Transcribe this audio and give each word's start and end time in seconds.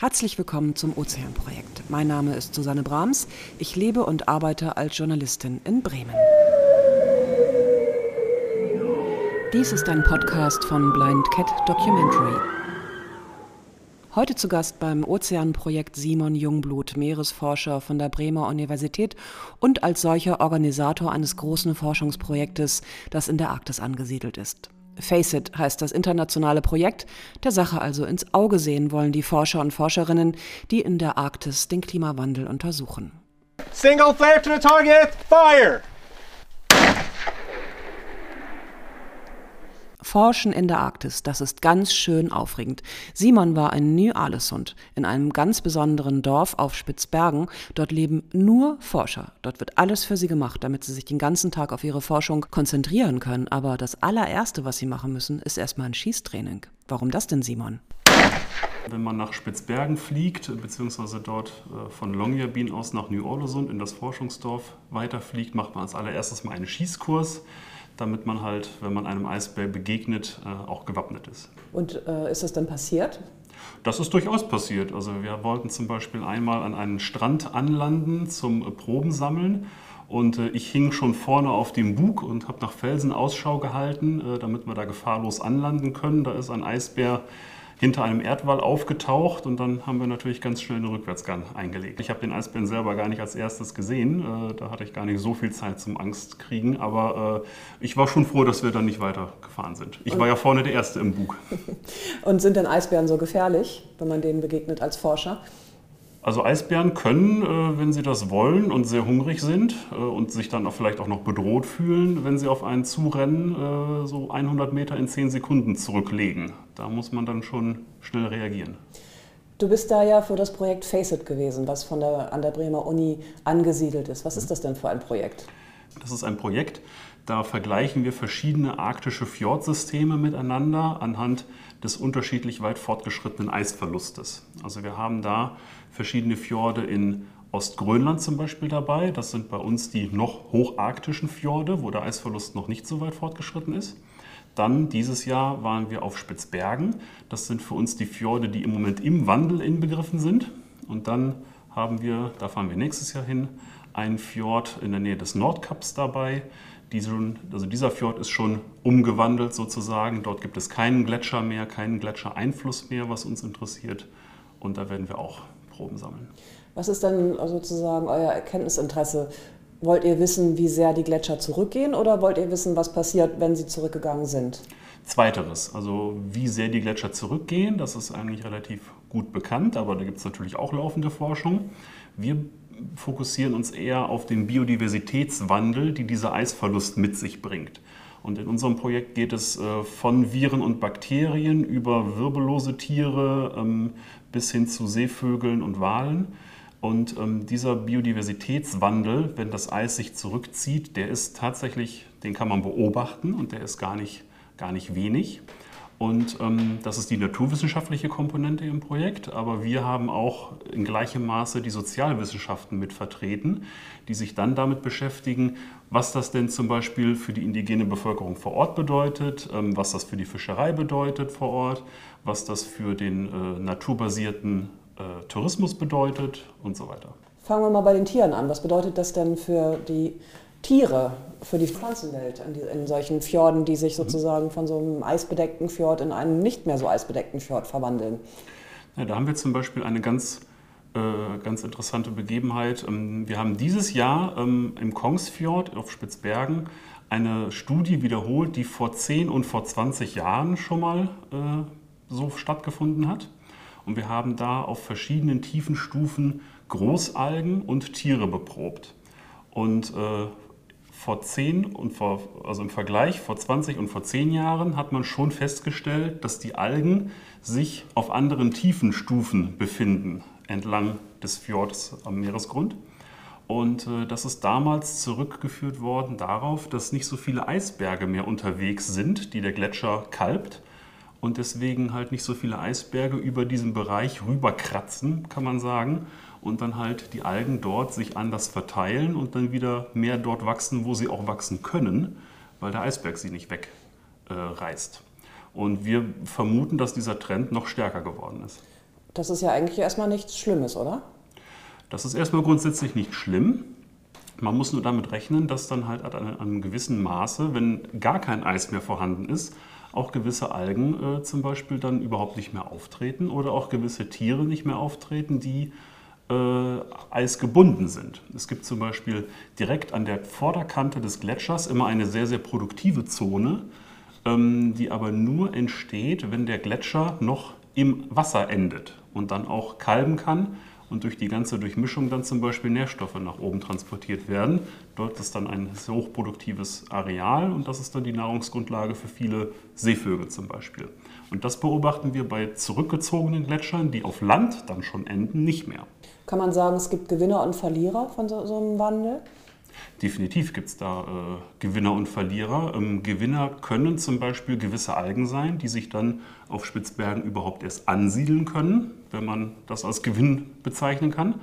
Herzlich 0.00 0.38
willkommen 0.38 0.76
zum 0.76 0.96
Ozeanprojekt. 0.96 1.82
Mein 1.90 2.06
Name 2.06 2.36
ist 2.36 2.54
Susanne 2.54 2.84
Brahms. 2.84 3.26
Ich 3.58 3.74
lebe 3.74 4.06
und 4.06 4.28
arbeite 4.28 4.76
als 4.76 4.96
Journalistin 4.96 5.60
in 5.64 5.82
Bremen. 5.82 6.14
Dies 9.52 9.72
ist 9.72 9.88
ein 9.88 10.04
Podcast 10.04 10.64
von 10.66 10.92
Blind 10.92 11.28
Cat 11.32 11.50
Documentary. 11.66 12.40
Heute 14.14 14.36
zu 14.36 14.46
Gast 14.46 14.78
beim 14.78 15.02
Ozeanprojekt 15.02 15.96
Simon 15.96 16.36
Jungblut, 16.36 16.96
Meeresforscher 16.96 17.80
von 17.80 17.98
der 17.98 18.08
Bremer 18.08 18.46
Universität 18.46 19.16
und 19.58 19.82
als 19.82 20.02
solcher 20.02 20.38
Organisator 20.38 21.10
eines 21.10 21.34
großen 21.34 21.74
Forschungsprojektes, 21.74 22.82
das 23.10 23.26
in 23.26 23.36
der 23.36 23.50
Arktis 23.50 23.80
angesiedelt 23.80 24.36
ist. 24.36 24.70
Face 25.00 25.32
It 25.32 25.56
heißt 25.56 25.80
das 25.82 25.92
internationale 25.92 26.60
Projekt. 26.60 27.06
Der 27.44 27.52
Sache 27.52 27.80
also 27.80 28.04
ins 28.04 28.32
Auge 28.32 28.58
sehen 28.58 28.92
wollen 28.92 29.12
die 29.12 29.22
Forscher 29.22 29.60
und 29.60 29.72
Forscherinnen, 29.72 30.36
die 30.70 30.80
in 30.80 30.98
der 30.98 31.18
Arktis 31.18 31.68
den 31.68 31.80
Klimawandel 31.80 32.46
untersuchen. 32.46 33.12
Single 33.72 34.14
flare 34.14 34.40
to 34.42 34.50
the 34.54 34.60
target, 34.60 35.10
fire! 35.28 35.82
Forschen 40.08 40.54
in 40.54 40.68
der 40.68 40.80
Arktis, 40.80 41.22
das 41.22 41.42
ist 41.42 41.60
ganz 41.60 41.92
schön 41.92 42.32
aufregend. 42.32 42.82
Simon 43.12 43.54
war 43.56 43.74
in 43.74 43.94
Ny-Alesund, 43.94 44.74
in 44.94 45.04
einem 45.04 45.34
ganz 45.34 45.60
besonderen 45.60 46.22
Dorf 46.22 46.54
auf 46.54 46.74
Spitzbergen. 46.74 47.48
Dort 47.74 47.92
leben 47.92 48.22
nur 48.32 48.78
Forscher. 48.80 49.32
Dort 49.42 49.60
wird 49.60 49.76
alles 49.76 50.06
für 50.06 50.16
sie 50.16 50.26
gemacht, 50.26 50.64
damit 50.64 50.82
sie 50.82 50.94
sich 50.94 51.04
den 51.04 51.18
ganzen 51.18 51.50
Tag 51.50 51.74
auf 51.74 51.84
ihre 51.84 52.00
Forschung 52.00 52.46
konzentrieren 52.50 53.20
können. 53.20 53.48
Aber 53.48 53.76
das 53.76 54.02
allererste, 54.02 54.64
was 54.64 54.78
sie 54.78 54.86
machen 54.86 55.12
müssen, 55.12 55.40
ist 55.40 55.58
erstmal 55.58 55.88
ein 55.88 55.94
Schießtraining. 55.94 56.64
Warum 56.88 57.10
das 57.10 57.26
denn, 57.26 57.42
Simon? 57.42 57.80
Wenn 58.88 59.02
man 59.02 59.18
nach 59.18 59.34
Spitzbergen 59.34 59.98
fliegt, 59.98 60.50
beziehungsweise 60.62 61.20
dort 61.20 61.52
äh, 61.68 61.90
von 61.90 62.14
Longyearbyen 62.14 62.72
aus 62.72 62.94
nach 62.94 63.10
Ny-Ålesund 63.10 63.68
in 63.68 63.78
das 63.78 63.92
Forschungsdorf 63.92 64.74
weiterfliegt, 64.88 65.54
macht 65.54 65.74
man 65.74 65.82
als 65.82 65.94
allererstes 65.94 66.44
mal 66.44 66.52
einen 66.52 66.66
Schießkurs 66.66 67.42
damit 67.98 68.24
man 68.24 68.40
halt, 68.40 68.70
wenn 68.80 68.94
man 68.94 69.06
einem 69.06 69.26
Eisbär 69.26 69.66
begegnet, 69.66 70.40
äh, 70.46 70.70
auch 70.70 70.86
gewappnet 70.86 71.26
ist. 71.26 71.50
Und 71.72 72.00
äh, 72.06 72.30
ist 72.30 72.42
das 72.42 72.54
dann 72.54 72.66
passiert? 72.66 73.20
Das 73.82 74.00
ist 74.00 74.14
durchaus 74.14 74.48
passiert. 74.48 74.92
Also 74.92 75.22
wir 75.22 75.42
wollten 75.44 75.68
zum 75.68 75.86
Beispiel 75.86 76.22
einmal 76.22 76.62
an 76.62 76.74
einen 76.74 77.00
Strand 77.00 77.54
anlanden 77.54 78.28
zum 78.28 78.66
äh, 78.66 78.70
Probensammeln. 78.70 79.66
Und 80.08 80.38
äh, 80.38 80.48
ich 80.50 80.70
hing 80.70 80.92
schon 80.92 81.12
vorne 81.12 81.50
auf 81.50 81.72
dem 81.72 81.96
Bug 81.96 82.22
und 82.22 82.48
habe 82.48 82.60
nach 82.60 82.72
Felsen 82.72 83.12
Ausschau 83.12 83.58
gehalten, 83.58 84.20
äh, 84.20 84.38
damit 84.38 84.66
wir 84.66 84.74
da 84.74 84.84
gefahrlos 84.84 85.40
anlanden 85.40 85.92
können. 85.92 86.24
Da 86.24 86.32
ist 86.32 86.50
ein 86.50 86.62
Eisbär 86.62 87.22
hinter 87.78 88.02
einem 88.02 88.20
Erdwall 88.20 88.60
aufgetaucht 88.60 89.46
und 89.46 89.58
dann 89.58 89.86
haben 89.86 90.00
wir 90.00 90.08
natürlich 90.08 90.40
ganz 90.40 90.60
schnell 90.60 90.78
einen 90.78 90.88
Rückwärtsgang 90.88 91.44
eingelegt. 91.54 92.00
Ich 92.00 92.10
habe 92.10 92.20
den 92.20 92.32
Eisbären 92.32 92.66
selber 92.66 92.96
gar 92.96 93.08
nicht 93.08 93.20
als 93.20 93.36
erstes 93.36 93.72
gesehen, 93.74 94.50
äh, 94.50 94.54
da 94.54 94.70
hatte 94.70 94.82
ich 94.82 94.92
gar 94.92 95.06
nicht 95.06 95.20
so 95.20 95.32
viel 95.32 95.52
Zeit 95.52 95.78
zum 95.78 95.96
Angstkriegen, 95.96 96.78
aber 96.78 97.44
äh, 97.44 97.84
ich 97.84 97.96
war 97.96 98.08
schon 98.08 98.26
froh, 98.26 98.44
dass 98.44 98.64
wir 98.64 98.72
dann 98.72 98.84
nicht 98.84 99.00
weitergefahren 99.00 99.76
sind. 99.76 100.00
Ich 100.04 100.18
war 100.18 100.26
ja 100.26 100.34
vorne 100.34 100.64
der 100.64 100.72
Erste 100.72 100.98
im 100.98 101.14
Bug. 101.14 101.36
und 102.22 102.42
sind 102.42 102.56
denn 102.56 102.66
Eisbären 102.66 103.06
so 103.06 103.16
gefährlich, 103.16 103.88
wenn 103.98 104.08
man 104.08 104.22
denen 104.22 104.40
begegnet 104.40 104.82
als 104.82 104.96
Forscher? 104.96 105.40
Also 106.20 106.44
Eisbären 106.44 106.94
können, 106.94 107.42
äh, 107.42 107.78
wenn 107.78 107.92
sie 107.92 108.02
das 108.02 108.28
wollen 108.28 108.72
und 108.72 108.84
sehr 108.84 109.06
hungrig 109.06 109.40
sind 109.40 109.76
und 109.92 110.32
sich 110.32 110.48
dann 110.48 110.66
auch 110.66 110.72
vielleicht 110.72 110.98
auch 110.98 111.06
noch 111.06 111.20
bedroht 111.20 111.64
fühlen, 111.64 112.24
wenn 112.24 112.38
sie 112.38 112.48
auf 112.48 112.64
einen 112.64 112.84
zurennen, 112.84 114.06
so 114.06 114.30
100 114.30 114.72
Meter 114.72 114.96
in 114.96 115.06
10 115.06 115.30
Sekunden 115.30 115.76
zurücklegen. 115.76 116.52
Da 116.78 116.88
muss 116.88 117.10
man 117.10 117.26
dann 117.26 117.42
schon 117.42 117.86
schnell 118.00 118.26
reagieren. 118.26 118.76
Du 119.58 119.68
bist 119.68 119.90
da 119.90 120.04
ja 120.04 120.22
für 120.22 120.36
das 120.36 120.52
Projekt 120.52 120.84
Faceit 120.84 121.26
gewesen, 121.26 121.66
was 121.66 121.82
von 121.82 121.98
der, 121.98 122.32
an 122.32 122.40
der 122.40 122.52
Bremer 122.52 122.86
Uni 122.86 123.18
angesiedelt 123.42 124.08
ist. 124.08 124.24
Was 124.24 124.36
ist 124.36 124.48
das 124.48 124.60
denn 124.60 124.76
für 124.76 124.88
ein 124.88 125.00
Projekt? 125.00 125.46
Das 126.00 126.12
ist 126.12 126.22
ein 126.22 126.36
Projekt, 126.36 126.80
da 127.26 127.42
vergleichen 127.42 128.04
wir 128.04 128.12
verschiedene 128.12 128.78
arktische 128.78 129.26
Fjordsysteme 129.26 130.16
miteinander 130.16 131.02
anhand 131.02 131.46
des 131.82 131.96
unterschiedlich 131.96 132.60
weit 132.60 132.78
fortgeschrittenen 132.78 133.50
Eisverlustes. 133.50 134.46
Also 134.62 134.84
wir 134.84 134.96
haben 134.96 135.20
da 135.20 135.56
verschiedene 135.90 136.36
Fjorde 136.36 136.84
in 136.84 137.26
Ostgrönland 137.50 138.20
zum 138.20 138.36
Beispiel 138.36 138.68
dabei. 138.68 139.10
Das 139.10 139.32
sind 139.32 139.48
bei 139.48 139.56
uns 139.56 139.90
die 139.90 140.06
noch 140.12 140.52
hocharktischen 140.52 141.28
Fjorde, 141.28 141.82
wo 141.82 141.90
der 141.90 142.02
Eisverlust 142.02 142.54
noch 142.54 142.68
nicht 142.68 142.86
so 142.86 143.00
weit 143.00 143.16
fortgeschritten 143.16 143.74
ist. 143.74 143.96
Dann 144.58 144.88
dieses 144.88 145.24
Jahr 145.24 145.62
waren 145.62 145.88
wir 145.88 146.02
auf 146.02 146.18
Spitzbergen. 146.18 146.96
Das 147.28 147.46
sind 147.46 147.62
für 147.62 147.74
uns 147.74 147.96
die 147.96 148.06
Fjorde, 148.06 148.48
die 148.48 148.64
im 148.64 148.72
Moment 148.72 148.98
im 148.98 149.28
Wandel 149.28 149.60
inbegriffen 149.60 150.18
sind. 150.18 150.50
Und 150.88 151.06
dann 151.06 151.36
haben 151.70 152.02
wir, 152.02 152.32
da 152.38 152.48
fahren 152.48 152.68
wir 152.68 152.76
nächstes 152.76 153.12
Jahr 153.12 153.24
hin, 153.24 153.48
einen 153.92 154.18
Fjord 154.18 154.78
in 154.82 154.90
der 154.90 155.00
Nähe 155.00 155.16
des 155.16 155.36
Nordkaps 155.36 155.94
dabei. 155.94 156.42
Diesen, 156.90 157.38
also 157.52 157.66
dieser 157.66 157.92
Fjord 157.92 158.18
ist 158.18 158.30
schon 158.30 158.60
umgewandelt 158.82 159.54
sozusagen. 159.54 160.24
Dort 160.24 160.40
gibt 160.40 160.56
es 160.56 160.68
keinen 160.68 161.04
Gletscher 161.04 161.40
mehr, 161.42 161.66
keinen 161.66 162.00
Gletschereinfluss 162.00 162.90
mehr, 162.90 163.08
was 163.08 163.24
uns 163.26 163.44
interessiert. 163.44 164.06
Und 164.58 164.76
da 164.76 164.90
werden 164.90 165.08
wir 165.08 165.18
auch 165.18 165.42
Proben 165.70 165.98
sammeln. 165.98 166.28
Was 166.74 166.88
ist 166.88 167.02
denn 167.02 167.34
sozusagen 167.34 168.08
euer 168.08 168.32
Erkenntnisinteresse? 168.32 169.30
Wollt 169.80 170.04
ihr 170.04 170.18
wissen, 170.18 170.58
wie 170.58 170.68
sehr 170.68 170.92
die 170.92 171.04
Gletscher 171.04 171.38
zurückgehen 171.38 171.94
oder 171.94 172.20
wollt 172.20 172.38
ihr 172.38 172.50
wissen, 172.50 172.74
was 172.74 172.92
passiert, 172.92 173.38
wenn 173.38 173.54
sie 173.54 173.66
zurückgegangen 173.66 174.26
sind? 174.26 174.60
Zweiteres, 175.04 175.74
also 175.74 176.16
wie 176.30 176.48
sehr 176.48 176.68
die 176.68 176.80
Gletscher 176.80 177.12
zurückgehen, 177.12 177.78
das 177.78 177.96
ist 177.96 178.10
eigentlich 178.10 178.44
relativ 178.44 178.80
gut 179.08 179.32
bekannt, 179.32 179.76
aber 179.76 179.94
da 179.94 180.04
gibt 180.04 180.18
es 180.18 180.24
natürlich 180.24 180.56
auch 180.56 180.72
laufende 180.72 181.10
Forschung. 181.10 181.70
Wir 182.16 182.36
fokussieren 182.96 183.54
uns 183.54 183.70
eher 183.70 184.08
auf 184.08 184.26
den 184.26 184.46
Biodiversitätswandel, 184.46 185.92
die 185.92 186.06
dieser 186.06 186.32
Eisverlust 186.32 186.96
mit 186.96 187.16
sich 187.16 187.40
bringt. 187.40 187.80
Und 188.22 188.38
in 188.38 188.46
unserem 188.46 188.76
Projekt 188.76 189.14
geht 189.14 189.32
es 189.32 189.58
äh, 189.58 189.82
von 189.84 190.32
Viren 190.32 190.60
und 190.60 190.80
Bakterien 190.80 191.64
über 191.64 192.18
wirbellose 192.18 192.76
Tiere 192.76 193.54
ähm, 193.56 193.92
bis 194.32 194.50
hin 194.50 194.66
zu 194.66 194.86
Seevögeln 194.86 195.62
und 195.62 195.80
Walen. 195.80 196.28
Und 196.80 197.16
ähm, 197.18 197.46
dieser 197.46 197.74
Biodiversitätswandel, 197.74 199.32
wenn 199.36 199.50
das 199.50 199.72
Eis 199.72 199.96
sich 199.96 200.14
zurückzieht, 200.14 200.96
der 200.96 201.08
ist 201.08 201.36
tatsächlich, 201.36 202.06
den 202.22 202.34
kann 202.34 202.48
man 202.48 202.62
beobachten 202.62 203.34
und 203.34 203.52
der 203.52 203.62
ist 203.62 203.78
gar 203.78 203.96
nicht, 203.96 204.24
gar 204.56 204.70
nicht 204.70 204.94
wenig. 204.94 205.42
Und 205.98 206.38
ähm, 206.40 206.78
das 206.84 206.96
ist 206.96 207.10
die 207.10 207.16
naturwissenschaftliche 207.16 208.08
Komponente 208.08 208.64
im 208.64 208.78
Projekt, 208.78 209.32
aber 209.32 209.64
wir 209.64 209.84
haben 209.84 210.08
auch 210.08 210.52
in 210.70 210.84
gleichem 210.84 211.26
Maße 211.26 211.60
die 211.60 211.70
Sozialwissenschaften 211.70 212.78
mit 212.78 212.92
vertreten, 212.92 213.64
die 214.06 214.14
sich 214.14 214.36
dann 214.36 214.54
damit 214.54 214.82
beschäftigen, 214.82 215.56
was 215.90 216.12
das 216.12 216.30
denn 216.30 216.48
zum 216.48 216.68
Beispiel 216.68 217.16
für 217.16 217.32
die 217.32 217.42
indigene 217.42 217.84
Bevölkerung 217.84 218.36
vor 218.36 218.52
Ort 218.52 218.76
bedeutet, 218.76 219.48
ähm, 219.52 219.76
was 219.76 219.90
das 219.90 220.04
für 220.04 220.16
die 220.16 220.24
Fischerei 220.24 220.70
bedeutet 220.70 221.32
vor 221.32 221.48
Ort, 221.48 221.82
was 222.22 222.44
das 222.44 222.62
für 222.62 222.94
den 222.94 223.26
äh, 223.26 223.58
naturbasierten 223.58 224.68
äh, 224.98 225.24
Tourismus 225.28 225.74
bedeutet 225.74 226.44
und 226.62 226.76
so 226.76 226.88
weiter. 226.88 227.14
Fangen 227.42 227.62
wir 227.62 227.70
mal 227.70 227.80
bei 227.80 227.94
den 227.94 228.04
Tieren 228.04 228.32
an. 228.32 228.48
Was 228.48 228.62
bedeutet 228.62 228.98
das 228.98 229.12
denn 229.12 229.36
für 229.36 229.78
die 229.88 230.14
Tiere 230.62 231.12
für 231.42 231.58
die 231.58 231.66
Pflanzenwelt 231.66 232.42
in, 232.44 232.54
die, 232.54 232.60
in, 232.60 232.86
solchen 232.86 233.22
Fjorden, 233.22 233.64
die 233.64 233.76
sich 233.76 233.96
sozusagen 233.96 234.50
von 234.50 234.66
so 234.66 234.78
einem 234.78 235.02
eisbedeckten 235.02 235.68
Fjord 235.68 236.00
in 236.00 236.12
einen 236.12 236.40
nicht 236.40 236.66
mehr 236.66 236.78
so 236.78 236.88
eisbedeckten 236.88 237.40
Fjord 237.40 237.66
verwandeln. 237.66 238.18
Ja, 238.96 239.04
da 239.04 239.14
haben 239.14 239.26
wir 239.26 239.36
zum 239.36 239.52
Beispiel 239.52 239.84
eine 239.84 240.00
ganz, 240.00 240.40
äh, 240.94 241.38
ganz 241.44 241.62
interessante 241.62 242.10
Begebenheit. 242.10 242.84
Ähm, 242.88 243.28
wir 243.28 243.38
haben 243.38 243.56
dieses 243.56 243.94
Jahr 243.94 244.36
ähm, 244.36 244.74
im 244.80 244.94
Kongsfjord 244.94 245.76
auf 245.76 245.92
Spitzbergen 245.92 246.66
eine 247.08 247.52
Studie 247.52 248.02
wiederholt, 248.02 248.56
die 248.56 248.64
vor 248.64 248.92
10 248.92 249.28
und 249.28 249.46
vor 249.46 249.64
20 249.64 250.16
Jahren 250.16 250.56
schon 250.56 250.80
mal 250.80 251.08
äh, 251.32 251.62
so 252.08 252.30
stattgefunden 252.30 253.08
hat. 253.08 253.28
Und 253.88 253.96
wir 253.96 254.10
haben 254.10 254.36
da 254.36 254.60
auf 254.60 254.84
verschiedenen 254.84 255.40
tiefen 255.40 255.74
Stufen 255.74 256.42
Großalgen 256.68 257.62
und 257.62 257.94
Tiere 257.94 258.26
beprobt. 258.26 258.94
Und 259.50 259.94
äh, 259.96 260.26
vor 260.92 261.22
10 261.22 261.64
und 261.64 261.92
vor, 261.92 262.20
also 262.44 262.60
im 262.60 262.68
Vergleich 262.68 263.18
vor 263.18 263.36
20 263.36 263.78
und 263.78 263.88
vor 263.88 264.02
10 264.02 264.30
Jahren 264.30 264.76
hat 264.76 264.92
man 264.92 265.04
schon 265.04 265.30
festgestellt, 265.30 266.22
dass 266.22 266.38
die 266.38 266.54
Algen 266.54 267.12
sich 267.40 267.86
auf 267.94 268.10
anderen 268.10 268.50
Tiefenstufen 268.50 269.56
befinden 269.56 270.22
entlang 270.48 270.98
des 271.22 271.38
Fjords 271.38 271.96
am 272.04 272.16
Meeresgrund. 272.16 272.76
Und 273.46 273.86
äh, 273.86 274.04
das 274.06 274.26
ist 274.26 274.44
damals 274.44 275.00
zurückgeführt 275.00 275.80
worden 275.80 276.18
darauf, 276.18 276.68
dass 276.68 276.92
nicht 276.92 277.06
so 277.06 277.16
viele 277.16 277.48
Eisberge 277.48 278.06
mehr 278.06 278.28
unterwegs 278.28 278.86
sind, 278.88 279.32
die 279.32 279.40
der 279.40 279.52
Gletscher 279.52 280.04
kalbt. 280.10 280.60
Und 281.20 281.36
deswegen 281.36 281.92
halt 281.92 282.12
nicht 282.12 282.22
so 282.22 282.34
viele 282.34 282.58
Eisberge 282.58 283.16
über 283.16 283.44
diesen 283.44 283.74
Bereich 283.74 284.24
rüberkratzen, 284.24 285.28
kann 285.28 285.42
man 285.42 285.58
sagen 285.58 286.06
und 286.40 286.60
dann 286.60 286.76
halt 286.76 287.12
die 287.12 287.22
Algen 287.22 287.60
dort 287.60 287.92
sich 287.92 288.16
anders 288.16 288.48
verteilen 288.48 289.16
und 289.16 289.34
dann 289.34 289.52
wieder 289.52 289.88
mehr 289.94 290.18
dort 290.18 290.46
wachsen, 290.46 290.84
wo 290.84 290.94
sie 290.94 291.08
auch 291.08 291.26
wachsen 291.26 291.62
können, 291.62 292.16
weil 292.60 292.70
der 292.70 292.82
Eisberg 292.82 293.18
sie 293.18 293.30
nicht 293.30 293.50
wegreißt. 293.50 294.96
Äh, 294.96 295.58
und 295.58 295.84
wir 295.84 296.04
vermuten, 296.24 296.78
dass 296.78 296.94
dieser 296.94 297.18
Trend 297.18 297.50
noch 297.50 297.66
stärker 297.66 298.02
geworden 298.02 298.44
ist. 298.44 298.60
Das 299.14 299.30
ist 299.30 299.40
ja 299.40 299.50
eigentlich 299.50 299.78
erstmal 299.78 300.08
nichts 300.08 300.38
Schlimmes, 300.38 300.76
oder? 300.76 301.02
Das 301.90 302.04
ist 302.04 302.14
erstmal 302.14 302.42
grundsätzlich 302.42 302.94
nicht 302.94 303.14
schlimm. 303.14 303.64
Man 304.40 304.56
muss 304.56 304.72
nur 304.72 304.82
damit 304.82 305.10
rechnen, 305.10 305.48
dass 305.48 305.66
dann 305.66 305.88
halt 305.88 306.04
an 306.04 306.38
einem 306.38 306.62
gewissen 306.62 307.02
Maße, 307.02 307.54
wenn 307.54 307.88
gar 307.98 308.20
kein 308.20 308.44
Eis 308.44 308.70
mehr 308.70 308.80
vorhanden 308.80 309.28
ist, 309.28 309.54
auch 309.92 310.12
gewisse 310.12 310.54
Algen 310.54 311.18
äh, 311.18 311.22
zum 311.22 311.42
Beispiel 311.42 311.78
dann 311.78 312.02
überhaupt 312.02 312.36
nicht 312.36 312.52
mehr 312.52 312.70
auftreten 312.70 313.30
oder 313.30 313.52
auch 313.52 313.68
gewisse 313.68 314.08
Tiere 314.08 314.44
nicht 314.44 314.64
mehr 314.64 314.76
auftreten, 314.76 315.40
die 315.40 315.72
äh, 316.30 316.78
eisgebunden 317.10 317.88
sind. 317.88 318.20
Es 318.34 318.48
gibt 318.48 318.64
zum 318.64 318.78
Beispiel 318.78 319.28
direkt 319.58 319.94
an 319.94 320.04
der 320.04 320.24
Vorderkante 320.24 321.00
des 321.00 321.20
Gletschers 321.20 321.66
immer 321.66 321.86
eine 321.86 322.06
sehr, 322.06 322.26
sehr 322.26 322.38
produktive 322.38 323.04
Zone, 323.04 323.64
ähm, 324.24 324.74
die 324.74 324.90
aber 324.90 325.10
nur 325.10 325.54
entsteht, 325.54 326.30
wenn 326.30 326.46
der 326.46 326.58
Gletscher 326.58 327.16
noch 327.20 327.54
im 327.74 328.04
Wasser 328.10 328.50
endet 328.50 328.94
und 329.14 329.30
dann 329.30 329.46
auch 329.46 329.78
kalben 329.78 330.16
kann 330.16 330.56
und 330.90 331.04
durch 331.04 331.16
die 331.16 331.28
ganze 331.28 331.58
Durchmischung 331.58 332.10
dann 332.10 332.24
zum 332.24 332.40
Beispiel 332.40 332.70
Nährstoffe 332.70 333.18
nach 333.20 333.38
oben 333.38 333.60
transportiert 333.60 334.28
werden. 334.28 334.60
Dort 334.96 335.18
ist 335.20 335.34
dann 335.34 335.46
ein 335.46 335.70
hochproduktives 335.88 336.84
Areal 336.90 337.52
und 337.52 337.68
das 337.68 337.80
ist 337.80 337.94
dann 337.94 338.04
die 338.04 338.12
Nahrungsgrundlage 338.12 338.94
für 338.94 339.08
viele 339.08 339.52
Seevögel 339.74 340.28
zum 340.28 340.48
Beispiel. 340.48 340.88
Und 341.30 341.44
das 341.44 341.60
beobachten 341.60 342.14
wir 342.14 342.28
bei 342.28 342.52
zurückgezogenen 342.54 343.46
Gletschern, 343.46 343.90
die 343.90 344.04
auf 344.04 344.20
Land 344.20 344.64
dann 344.66 344.82
schon 344.82 345.06
enden, 345.06 345.44
nicht 345.44 345.68
mehr. 345.68 345.86
Kann 346.26 346.38
man 346.38 346.52
sagen, 346.52 346.76
es 346.76 346.90
gibt 346.90 347.08
Gewinner 347.08 347.42
und 347.42 347.54
Verlierer 347.54 348.08
von 348.08 348.28
so, 348.28 348.44
so 348.46 348.58
einem 348.58 348.78
Wandel? 348.78 349.20
Definitiv 350.02 350.52
gibt 350.52 350.68
es 350.68 350.76
da 350.76 351.00
äh, 351.02 351.42
Gewinner 351.58 351.92
und 351.92 352.08
Verlierer. 352.08 352.74
Ähm, 352.74 353.02
Gewinner 353.02 353.50
können 353.60 353.98
zum 353.98 354.20
Beispiel 354.20 354.56
gewisse 354.56 354.96
Algen 354.96 355.26
sein, 355.26 355.58
die 355.58 355.68
sich 355.68 355.88
dann 355.88 356.20
auf 356.48 356.64
Spitzbergen 356.64 357.24
überhaupt 357.24 357.62
erst 357.62 357.88
ansiedeln 357.88 358.44
können, 358.44 358.92
wenn 359.10 359.24
man 359.24 359.54
das 359.66 359.84
als 359.84 360.02
Gewinn 360.02 360.50
bezeichnen 360.62 361.10
kann. 361.10 361.40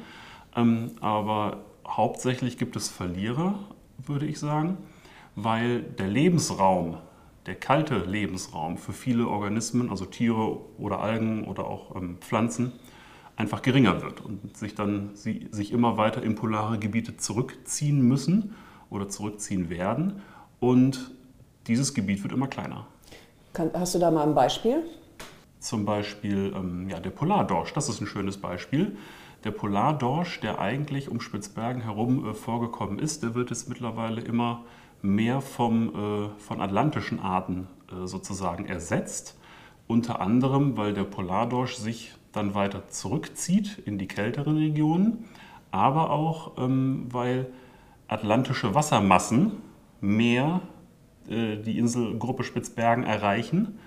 Ähm, 0.56 0.92
aber 1.02 1.64
hauptsächlich 1.86 2.58
gibt 2.58 2.76
es 2.76 2.90
Verlierer, 2.90 3.60
würde 3.98 4.26
ich 4.26 4.40
sagen, 4.40 4.78
weil 5.36 5.82
der 5.82 6.08
Lebensraum, 6.08 6.98
der 7.46 7.56
kalte 7.56 7.98
Lebensraum 7.98 8.78
für 8.78 8.94
viele 8.94 9.28
Organismen, 9.28 9.90
also 9.90 10.06
Tiere 10.06 10.60
oder 10.78 11.02
Algen 11.02 11.44
oder 11.44 11.66
auch 11.66 11.96
ähm, 11.96 12.18
Pflanzen, 12.22 12.72
einfach 13.38 13.62
geringer 13.62 14.02
wird 14.02 14.22
und 14.22 14.56
sich 14.56 14.76
dann 14.76 15.12
sie, 15.14 15.48
sich 15.52 15.72
immer 15.72 15.98
weiter 15.98 16.24
in 16.24 16.36
polare 16.36 16.80
Gebiete 16.80 17.18
zurückziehen 17.18 18.02
müssen 18.02 18.56
oder 18.90 19.10
zurückziehen 19.10 19.70
werden. 19.70 20.22
Und 20.60 21.12
dieses 21.68 21.94
Gebiet 21.94 22.24
wird 22.24 22.34
immer 22.34 22.48
kleiner. 22.48 22.88
hast 23.74 23.96
du 23.96 24.00
da 24.00 24.12
mal 24.12 24.24
ein 24.24 24.36
Beispiel? 24.36 24.84
Zum 25.60 25.86
Beispiel 25.86 26.54
ähm, 26.56 26.90
ja, 26.90 27.00
der 27.00 27.10
Polardorsch, 27.10 27.74
das 27.74 27.90
ist 27.90 28.00
ein 28.00 28.08
schönes 28.08 28.38
Beispiel. 28.38 28.98
Der 29.44 29.52
Polardorsch, 29.52 30.40
der 30.40 30.60
eigentlich 30.60 31.10
um 31.10 31.20
Spitzbergen 31.20 31.82
herum 31.82 32.30
äh, 32.30 32.34
vorgekommen 32.34 33.00
ist, 33.00 33.24
der 33.24 33.36
wird 33.36 33.50
jetzt 33.50 33.68
mittlerweile 33.68 34.22
immer 34.22 34.64
mehr 35.02 35.42
vom, 35.42 35.90
äh, 35.90 36.30
von 36.40 36.62
atlantischen 36.62 37.20
Arten 37.20 37.68
äh, 37.92 38.08
sozusagen 38.08 38.66
ersetzt. 38.66 39.38
Unter 39.88 40.20
anderem, 40.20 40.78
weil 40.78 40.94
der 40.94 41.04
Polardorsch 41.04 41.76
sich 41.76 42.14
dann 42.36 42.56
weiter 42.56 42.88
zurückzieht 42.90 43.80
in 43.86 43.98
die 43.98 44.08
kälteren 44.08 44.58
Regionen, 44.58 45.26
aber 45.72 46.12
auch 46.12 46.58
ähm, 46.58 47.08
weil 47.12 47.48
atlantische 48.08 48.76
Wassermassen 48.76 49.54
mehr 50.02 50.62
äh, 51.28 51.58
die 51.58 51.78
Inselgruppe 51.78 52.44
Spitzbergen 52.44 53.04
erreichen 53.04 53.80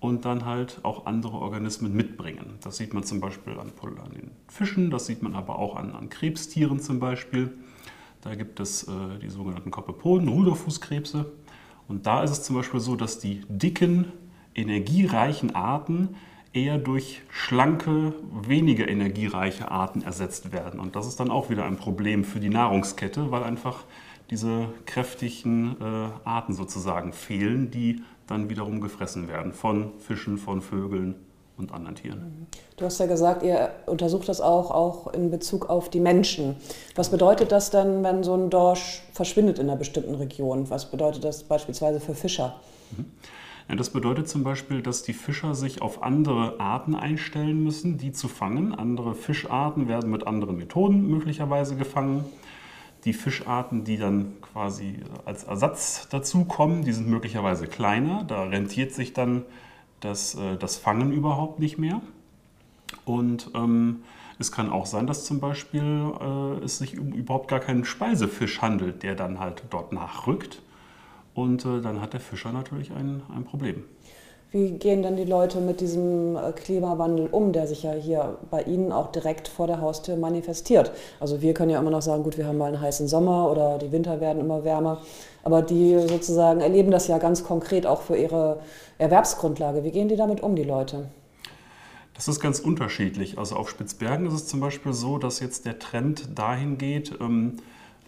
und 0.00 0.24
dann 0.24 0.44
halt 0.44 0.80
auch 0.82 1.06
andere 1.06 1.38
Organismen 1.38 1.94
mitbringen. 1.94 2.58
Das 2.60 2.76
sieht 2.76 2.92
man 2.92 3.04
zum 3.04 3.20
Beispiel 3.20 3.52
an, 3.54 3.72
an 4.04 4.12
den 4.12 4.32
Fischen, 4.48 4.90
das 4.90 5.06
sieht 5.06 5.22
man 5.22 5.34
aber 5.34 5.58
auch 5.58 5.76
an, 5.76 5.92
an 5.92 6.08
Krebstieren 6.08 6.80
zum 6.80 6.98
Beispiel. 6.98 7.52
Da 8.20 8.34
gibt 8.34 8.58
es 8.60 8.84
äh, 8.84 9.18
die 9.20 9.30
sogenannten 9.30 9.70
Kopepoden, 9.70 10.28
Ruderfußkrebse. 10.28 11.32
Und 11.88 12.06
da 12.06 12.22
ist 12.22 12.30
es 12.30 12.42
zum 12.42 12.56
Beispiel 12.56 12.80
so, 12.80 12.96
dass 12.96 13.18
die 13.18 13.42
dicken, 13.48 14.06
energiereichen 14.54 15.54
Arten 15.54 16.16
eher 16.52 16.78
durch 16.78 17.22
schlanke, 17.30 18.14
weniger 18.46 18.88
energiereiche 18.88 19.70
Arten 19.70 20.02
ersetzt 20.02 20.52
werden. 20.52 20.80
Und 20.80 20.96
das 20.96 21.06
ist 21.06 21.18
dann 21.18 21.30
auch 21.30 21.50
wieder 21.50 21.64
ein 21.64 21.76
Problem 21.76 22.24
für 22.24 22.40
die 22.40 22.50
Nahrungskette, 22.50 23.30
weil 23.30 23.42
einfach 23.42 23.84
diese 24.30 24.68
kräftigen 24.86 25.76
äh, 25.80 26.28
Arten 26.28 26.54
sozusagen 26.54 27.12
fehlen, 27.12 27.70
die 27.70 28.02
dann 28.26 28.48
wiederum 28.48 28.80
gefressen 28.80 29.28
werden 29.28 29.52
von 29.52 29.92
Fischen, 29.98 30.38
von 30.38 30.62
Vögeln 30.62 31.16
und 31.58 31.72
anderen 31.72 31.96
Tieren. 31.96 32.46
Du 32.76 32.84
hast 32.84 32.98
ja 32.98 33.06
gesagt, 33.06 33.42
ihr 33.42 33.70
untersucht 33.86 34.28
das 34.28 34.40
auch, 34.40 34.70
auch 34.70 35.12
in 35.12 35.30
Bezug 35.30 35.68
auf 35.68 35.90
die 35.90 36.00
Menschen. 36.00 36.56
Was 36.94 37.10
bedeutet 37.10 37.52
das 37.52 37.70
denn, 37.70 38.02
wenn 38.02 38.24
so 38.24 38.34
ein 38.34 38.48
Dorsch 38.48 39.02
verschwindet 39.12 39.58
in 39.58 39.68
einer 39.68 39.78
bestimmten 39.78 40.14
Region? 40.14 40.70
Was 40.70 40.90
bedeutet 40.90 41.24
das 41.24 41.44
beispielsweise 41.44 42.00
für 42.00 42.14
Fischer? 42.14 42.56
Mhm. 42.96 43.06
Das 43.68 43.90
bedeutet 43.90 44.28
zum 44.28 44.44
Beispiel, 44.44 44.82
dass 44.82 45.02
die 45.02 45.12
Fischer 45.12 45.54
sich 45.54 45.82
auf 45.82 46.02
andere 46.02 46.60
Arten 46.60 46.94
einstellen 46.94 47.62
müssen, 47.62 47.96
die 47.96 48.12
zu 48.12 48.28
fangen. 48.28 48.74
Andere 48.74 49.14
Fischarten 49.14 49.88
werden 49.88 50.10
mit 50.10 50.26
anderen 50.26 50.56
Methoden 50.56 51.08
möglicherweise 51.08 51.76
gefangen. 51.76 52.24
Die 53.04 53.12
Fischarten, 53.12 53.84
die 53.84 53.96
dann 53.96 54.34
quasi 54.42 55.00
als 55.24 55.44
Ersatz 55.44 56.08
dazukommen, 56.10 56.84
die 56.84 56.92
sind 56.92 57.08
möglicherweise 57.08 57.66
kleiner. 57.66 58.24
Da 58.24 58.44
rentiert 58.44 58.92
sich 58.92 59.12
dann 59.12 59.42
das, 60.00 60.34
äh, 60.34 60.56
das 60.56 60.76
Fangen 60.76 61.12
überhaupt 61.12 61.58
nicht 61.58 61.78
mehr. 61.78 62.00
Und 63.04 63.50
ähm, 63.54 64.02
es 64.38 64.52
kann 64.52 64.70
auch 64.70 64.86
sein, 64.86 65.06
dass 65.06 65.24
zum 65.24 65.40
Beispiel 65.40 66.12
äh, 66.20 66.64
es 66.64 66.78
sich 66.78 66.98
um 66.98 67.12
überhaupt 67.12 67.48
gar 67.48 67.60
keinen 67.60 67.84
Speisefisch 67.84 68.60
handelt, 68.60 69.02
der 69.02 69.14
dann 69.14 69.40
halt 69.40 69.64
dort 69.70 69.92
nachrückt 69.92 70.62
und 71.34 71.64
äh, 71.64 71.80
dann 71.80 72.00
hat 72.00 72.12
der 72.12 72.20
Fischer 72.20 72.52
natürlich 72.52 72.92
ein, 72.92 73.22
ein 73.34 73.44
Problem. 73.44 73.84
Wie 74.52 74.72
gehen 74.72 75.02
denn 75.02 75.16
die 75.16 75.24
Leute 75.24 75.60
mit 75.60 75.80
diesem 75.80 76.36
äh, 76.36 76.52
Klimawandel 76.52 77.26
um, 77.32 77.54
der 77.54 77.66
sich 77.66 77.84
ja 77.84 77.92
hier 77.92 78.36
bei 78.50 78.62
Ihnen 78.62 78.92
auch 78.92 79.10
direkt 79.10 79.48
vor 79.48 79.66
der 79.66 79.80
Haustür 79.80 80.16
manifestiert? 80.16 80.92
Also 81.20 81.40
wir 81.40 81.54
können 81.54 81.70
ja 81.70 81.80
immer 81.80 81.90
noch 81.90 82.02
sagen, 82.02 82.22
gut, 82.22 82.36
wir 82.36 82.46
haben 82.46 82.58
mal 82.58 82.66
einen 82.66 82.80
heißen 82.80 83.08
Sommer 83.08 83.50
oder 83.50 83.78
die 83.78 83.92
Winter 83.92 84.20
werden 84.20 84.40
immer 84.40 84.62
wärmer, 84.62 85.00
aber 85.42 85.62
die 85.62 85.98
sozusagen 86.06 86.60
erleben 86.60 86.90
das 86.90 87.08
ja 87.08 87.16
ganz 87.16 87.44
konkret 87.44 87.86
auch 87.86 88.02
für 88.02 88.16
ihre 88.16 88.60
Erwerbsgrundlage. 88.98 89.84
Wie 89.84 89.90
gehen 89.90 90.08
die 90.08 90.16
damit 90.16 90.42
um, 90.42 90.54
die 90.54 90.64
Leute? 90.64 91.06
Das 92.12 92.28
ist 92.28 92.40
ganz 92.40 92.60
unterschiedlich. 92.60 93.38
Also 93.38 93.56
auf 93.56 93.70
Spitzbergen 93.70 94.26
ist 94.26 94.34
es 94.34 94.46
zum 94.48 94.60
Beispiel 94.60 94.92
so, 94.92 95.16
dass 95.16 95.40
jetzt 95.40 95.64
der 95.64 95.78
Trend 95.78 96.38
dahin 96.38 96.76
geht, 96.76 97.12
ähm, 97.22 97.56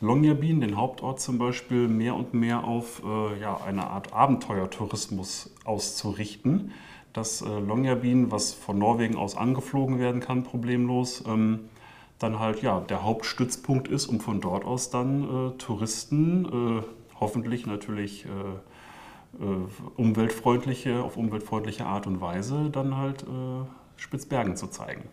Longyearbyen, 0.00 0.60
den 0.60 0.76
Hauptort 0.76 1.20
zum 1.20 1.38
Beispiel, 1.38 1.88
mehr 1.88 2.14
und 2.14 2.34
mehr 2.34 2.64
auf 2.64 3.02
äh, 3.04 3.40
ja, 3.40 3.60
eine 3.64 3.86
Art 3.88 4.12
Abenteuertourismus 4.12 5.54
auszurichten. 5.64 6.72
Dass 7.12 7.42
äh, 7.42 7.46
Longyearbyen, 7.60 8.30
was 8.32 8.52
von 8.52 8.78
Norwegen 8.78 9.16
aus 9.16 9.36
angeflogen 9.36 9.98
werden 9.98 10.20
kann, 10.20 10.42
problemlos, 10.42 11.24
ähm, 11.26 11.68
dann 12.18 12.38
halt 12.38 12.62
ja, 12.62 12.80
der 12.80 13.04
Hauptstützpunkt 13.04 13.88
ist, 13.88 14.06
um 14.06 14.20
von 14.20 14.40
dort 14.40 14.64
aus 14.64 14.90
dann 14.90 15.22
äh, 15.24 15.58
Touristen, 15.58 16.44
äh, 16.80 16.82
hoffentlich 17.20 17.66
natürlich 17.66 18.26
äh, 18.26 18.28
äh, 18.28 19.46
umweltfreundliche, 19.96 21.02
auf 21.02 21.16
umweltfreundliche 21.16 21.86
Art 21.86 22.06
und 22.06 22.20
Weise, 22.20 22.70
dann 22.70 22.96
halt 22.96 23.24
Spitzbergen 23.96 24.56
zu 24.56 24.66
zeigen. 24.66 25.04